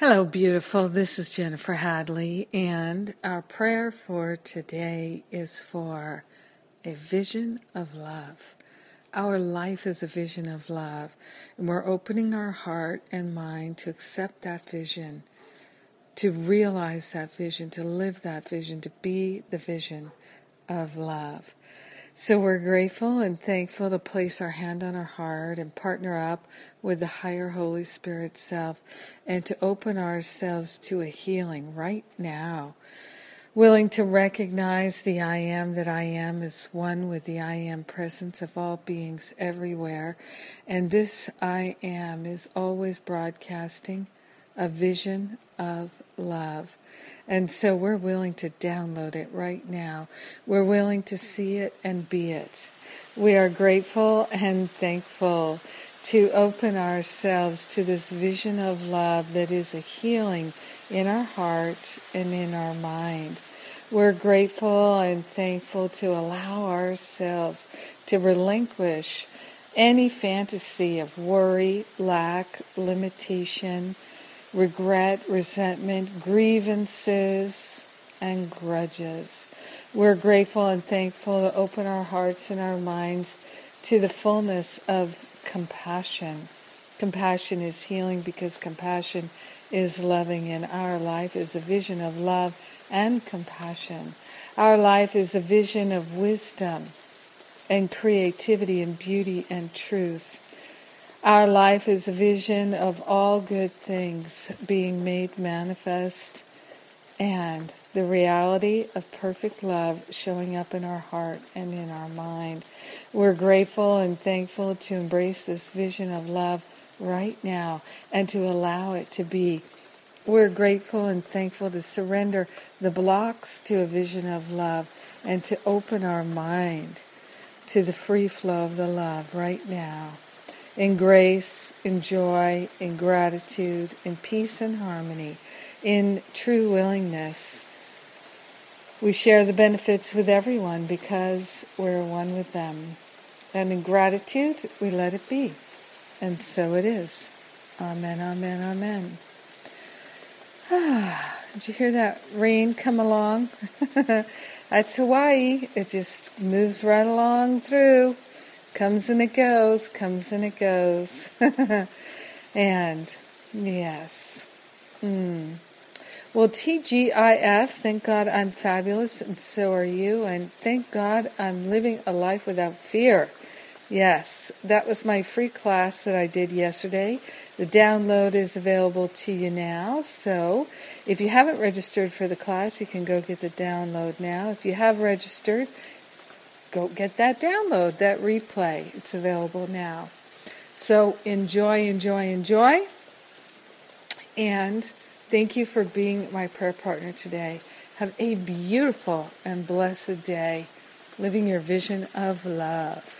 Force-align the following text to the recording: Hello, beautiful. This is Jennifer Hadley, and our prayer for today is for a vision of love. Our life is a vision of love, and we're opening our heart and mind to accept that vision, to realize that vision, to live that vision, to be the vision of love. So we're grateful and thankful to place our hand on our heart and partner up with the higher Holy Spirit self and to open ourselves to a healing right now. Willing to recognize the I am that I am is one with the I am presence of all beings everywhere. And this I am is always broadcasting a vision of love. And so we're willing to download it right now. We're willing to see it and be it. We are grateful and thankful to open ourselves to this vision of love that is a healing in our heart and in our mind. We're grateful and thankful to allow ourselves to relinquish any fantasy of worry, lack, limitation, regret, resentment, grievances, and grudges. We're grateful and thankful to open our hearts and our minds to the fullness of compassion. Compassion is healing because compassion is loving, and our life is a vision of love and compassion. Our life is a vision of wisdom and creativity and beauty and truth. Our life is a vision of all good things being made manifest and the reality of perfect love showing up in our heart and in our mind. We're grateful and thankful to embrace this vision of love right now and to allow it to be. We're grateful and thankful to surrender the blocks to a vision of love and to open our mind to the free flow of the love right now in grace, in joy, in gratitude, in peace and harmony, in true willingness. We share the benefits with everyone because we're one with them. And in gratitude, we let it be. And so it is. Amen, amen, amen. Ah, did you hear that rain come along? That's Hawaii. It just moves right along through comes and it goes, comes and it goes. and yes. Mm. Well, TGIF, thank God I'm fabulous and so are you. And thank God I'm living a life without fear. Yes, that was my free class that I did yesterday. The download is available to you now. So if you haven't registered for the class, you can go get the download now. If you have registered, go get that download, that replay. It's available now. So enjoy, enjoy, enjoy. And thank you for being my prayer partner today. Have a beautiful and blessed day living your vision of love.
Hello, 0.00 0.24
beautiful. 0.24 0.88
This 0.88 1.18
is 1.18 1.28
Jennifer 1.28 1.74
Hadley, 1.74 2.48
and 2.54 3.12
our 3.22 3.42
prayer 3.42 3.92
for 3.92 4.34
today 4.34 5.24
is 5.30 5.60
for 5.60 6.24
a 6.86 6.94
vision 6.94 7.60
of 7.74 7.94
love. 7.94 8.54
Our 9.12 9.38
life 9.38 9.86
is 9.86 10.02
a 10.02 10.06
vision 10.06 10.48
of 10.48 10.70
love, 10.70 11.14
and 11.58 11.68
we're 11.68 11.86
opening 11.86 12.32
our 12.32 12.52
heart 12.52 13.02
and 13.12 13.34
mind 13.34 13.76
to 13.78 13.90
accept 13.90 14.40
that 14.40 14.66
vision, 14.70 15.22
to 16.14 16.32
realize 16.32 17.12
that 17.12 17.36
vision, 17.36 17.68
to 17.68 17.84
live 17.84 18.22
that 18.22 18.48
vision, 18.48 18.80
to 18.80 18.90
be 19.02 19.42
the 19.50 19.58
vision 19.58 20.12
of 20.66 20.96
love. 20.96 21.52
So 22.14 22.38
we're 22.40 22.58
grateful 22.58 23.20
and 23.20 23.40
thankful 23.40 23.88
to 23.88 23.98
place 23.98 24.40
our 24.40 24.50
hand 24.50 24.82
on 24.82 24.94
our 24.94 25.04
heart 25.04 25.58
and 25.58 25.74
partner 25.74 26.18
up 26.18 26.44
with 26.82 27.00
the 27.00 27.06
higher 27.06 27.50
Holy 27.50 27.84
Spirit 27.84 28.36
self 28.36 28.80
and 29.26 29.46
to 29.46 29.56
open 29.62 29.96
ourselves 29.96 30.76
to 30.78 31.00
a 31.00 31.06
healing 31.06 31.74
right 31.74 32.04
now. 32.18 32.74
Willing 33.54 33.88
to 33.90 34.04
recognize 34.04 35.02
the 35.02 35.20
I 35.20 35.36
am 35.36 35.74
that 35.74 35.88
I 35.88 36.02
am 36.02 36.42
is 36.42 36.68
one 36.72 37.08
with 37.08 37.24
the 37.24 37.40
I 37.40 37.54
am 37.54 37.84
presence 37.84 38.42
of 38.42 38.58
all 38.58 38.82
beings 38.84 39.32
everywhere. 39.38 40.16
And 40.66 40.90
this 40.90 41.30
I 41.40 41.76
am 41.82 42.26
is 42.26 42.48
always 42.54 42.98
broadcasting 42.98 44.08
a 44.56 44.68
vision 44.68 45.38
of 45.58 45.90
love. 46.16 46.76
And 47.28 47.50
so 47.50 47.76
we're 47.76 47.96
willing 47.96 48.34
to 48.34 48.50
download 48.50 49.14
it 49.14 49.28
right 49.32 49.68
now. 49.68 50.08
We're 50.46 50.64
willing 50.64 51.02
to 51.04 51.16
see 51.16 51.58
it 51.58 51.74
and 51.84 52.08
be 52.08 52.32
it. 52.32 52.70
We 53.16 53.36
are 53.36 53.48
grateful 53.48 54.28
and 54.32 54.70
thankful 54.70 55.60
to 56.02 56.30
open 56.32 56.76
ourselves 56.76 57.66
to 57.68 57.84
this 57.84 58.10
vision 58.10 58.58
of 58.58 58.88
love 58.88 59.32
that 59.34 59.50
is 59.50 59.74
a 59.74 59.80
healing 59.80 60.52
in 60.90 61.06
our 61.06 61.24
heart 61.24 61.98
and 62.14 62.32
in 62.32 62.54
our 62.54 62.74
mind. 62.74 63.40
We're 63.90 64.12
grateful 64.12 65.00
and 65.00 65.24
thankful 65.24 65.88
to 65.90 66.08
allow 66.08 66.64
ourselves 66.64 67.68
to 68.06 68.18
relinquish 68.18 69.26
any 69.76 70.08
fantasy 70.08 70.98
of 70.98 71.16
worry, 71.18 71.84
lack, 71.98 72.62
limitation, 72.76 73.94
regret, 74.52 75.20
resentment, 75.28 76.22
grievances, 76.22 77.86
and 78.20 78.50
grudges. 78.50 79.48
We're 79.94 80.14
grateful 80.14 80.66
and 80.66 80.84
thankful 80.84 81.48
to 81.48 81.56
open 81.56 81.86
our 81.86 82.04
hearts 82.04 82.50
and 82.50 82.60
our 82.60 82.76
minds 82.76 83.38
to 83.82 83.98
the 83.98 84.08
fullness 84.08 84.80
of 84.88 85.26
compassion. 85.44 86.48
Compassion 86.98 87.62
is 87.62 87.82
healing 87.84 88.20
because 88.20 88.58
compassion 88.58 89.30
is 89.70 90.02
loving, 90.02 90.48
and 90.48 90.66
our 90.66 90.98
life 90.98 91.34
is 91.36 91.56
a 91.56 91.60
vision 91.60 92.00
of 92.00 92.18
love 92.18 92.54
and 92.90 93.24
compassion. 93.24 94.14
Our 94.56 94.76
life 94.76 95.14
is 95.14 95.34
a 95.34 95.40
vision 95.40 95.92
of 95.92 96.16
wisdom 96.16 96.90
and 97.70 97.90
creativity 97.90 98.82
and 98.82 98.98
beauty 98.98 99.46
and 99.48 99.72
truth. 99.72 100.42
Our 101.22 101.46
life 101.46 101.86
is 101.86 102.08
a 102.08 102.12
vision 102.12 102.72
of 102.72 103.02
all 103.02 103.42
good 103.42 103.74
things 103.74 104.50
being 104.66 105.04
made 105.04 105.38
manifest 105.38 106.42
and 107.18 107.70
the 107.92 108.04
reality 108.04 108.86
of 108.94 109.12
perfect 109.12 109.62
love 109.62 110.02
showing 110.08 110.56
up 110.56 110.72
in 110.72 110.82
our 110.82 111.00
heart 111.00 111.40
and 111.54 111.74
in 111.74 111.90
our 111.90 112.08
mind. 112.08 112.64
We're 113.12 113.34
grateful 113.34 113.98
and 113.98 114.18
thankful 114.18 114.76
to 114.76 114.94
embrace 114.94 115.44
this 115.44 115.68
vision 115.68 116.10
of 116.10 116.30
love 116.30 116.64
right 116.98 117.36
now 117.44 117.82
and 118.10 118.26
to 118.30 118.38
allow 118.46 118.94
it 118.94 119.10
to 119.10 119.24
be. 119.24 119.60
We're 120.24 120.48
grateful 120.48 121.06
and 121.06 121.22
thankful 121.22 121.70
to 121.72 121.82
surrender 121.82 122.48
the 122.80 122.90
blocks 122.90 123.60
to 123.60 123.82
a 123.82 123.86
vision 123.86 124.26
of 124.26 124.50
love 124.50 124.88
and 125.22 125.44
to 125.44 125.58
open 125.66 126.02
our 126.02 126.24
mind 126.24 127.02
to 127.66 127.82
the 127.82 127.92
free 127.92 128.26
flow 128.26 128.64
of 128.64 128.78
the 128.78 128.88
love 128.88 129.34
right 129.34 129.68
now 129.68 130.12
in 130.76 130.96
grace, 130.96 131.72
in 131.84 132.00
joy, 132.00 132.68
in 132.78 132.96
gratitude, 132.96 133.94
in 134.04 134.16
peace 134.16 134.60
and 134.60 134.76
harmony, 134.76 135.36
in 135.82 136.22
true 136.32 136.70
willingness. 136.70 137.64
We 139.00 139.12
share 139.12 139.44
the 139.44 139.52
benefits 139.52 140.14
with 140.14 140.28
everyone 140.28 140.86
because 140.86 141.64
we're 141.78 142.04
one 142.04 142.34
with 142.34 142.52
them. 142.52 142.96
And 143.52 143.72
in 143.72 143.82
gratitude, 143.82 144.70
we 144.80 144.90
let 144.90 145.14
it 145.14 145.28
be. 145.28 145.54
And 146.20 146.40
so 146.40 146.74
it 146.74 146.84
is. 146.84 147.30
Amen, 147.80 148.20
amen, 148.20 148.62
amen. 148.62 149.18
Ah, 150.70 151.38
did 151.54 151.66
you 151.66 151.74
hear 151.74 151.92
that 151.92 152.22
rain 152.34 152.74
come 152.74 153.00
along? 153.00 153.48
That's 154.70 154.96
Hawaii. 154.96 155.68
It 155.74 155.88
just 155.88 156.38
moves 156.38 156.84
right 156.84 157.06
along 157.06 157.62
through 157.62 158.16
comes 158.74 159.10
and 159.10 159.20
it 159.22 159.34
goes, 159.34 159.88
comes 159.88 160.32
and 160.32 160.44
it 160.44 160.56
goes. 160.56 161.28
and 162.54 163.16
yes. 163.52 164.46
Mm. 165.02 165.56
Well, 166.32 166.48
TGIF, 166.48 167.70
thank 167.70 168.04
God 168.04 168.28
I'm 168.28 168.50
fabulous 168.50 169.20
and 169.20 169.38
so 169.38 169.72
are 169.72 169.84
you. 169.84 170.24
And 170.24 170.52
thank 170.52 170.90
God 170.90 171.30
I'm 171.38 171.70
living 171.70 172.00
a 172.06 172.12
life 172.12 172.46
without 172.46 172.76
fear. 172.76 173.30
Yes, 173.90 174.52
that 174.62 174.86
was 174.86 175.04
my 175.04 175.22
free 175.22 175.48
class 175.48 176.04
that 176.04 176.14
I 176.14 176.28
did 176.28 176.52
yesterday. 176.52 177.18
The 177.56 177.66
download 177.66 178.36
is 178.36 178.56
available 178.56 179.08
to 179.08 179.32
you 179.32 179.50
now. 179.50 180.02
So 180.02 180.68
if 181.06 181.20
you 181.20 181.28
haven't 181.28 181.58
registered 181.58 182.12
for 182.12 182.28
the 182.28 182.36
class, 182.36 182.80
you 182.80 182.86
can 182.86 183.04
go 183.04 183.20
get 183.20 183.40
the 183.40 183.50
download 183.50 184.20
now. 184.20 184.50
If 184.50 184.64
you 184.64 184.74
have 184.74 185.00
registered, 185.00 185.66
go 186.70 186.88
get 186.88 187.16
that 187.16 187.40
download, 187.40 187.98
that 187.98 188.18
replay. 188.20 188.94
It's 188.94 189.14
available 189.14 189.66
now. 189.68 190.10
So 190.74 191.18
enjoy, 191.24 191.86
enjoy, 191.86 192.28
enjoy. 192.28 192.86
And 194.36 194.84
thank 194.84 195.56
you 195.56 195.66
for 195.66 195.84
being 195.84 196.32
my 196.32 196.46
prayer 196.46 196.72
partner 196.72 197.12
today. 197.12 197.60
Have 197.96 198.14
a 198.18 198.34
beautiful 198.34 199.30
and 199.44 199.66
blessed 199.66 200.22
day 200.22 200.66
living 201.18 201.46
your 201.46 201.60
vision 201.60 202.08
of 202.14 202.46
love. 202.46 203.19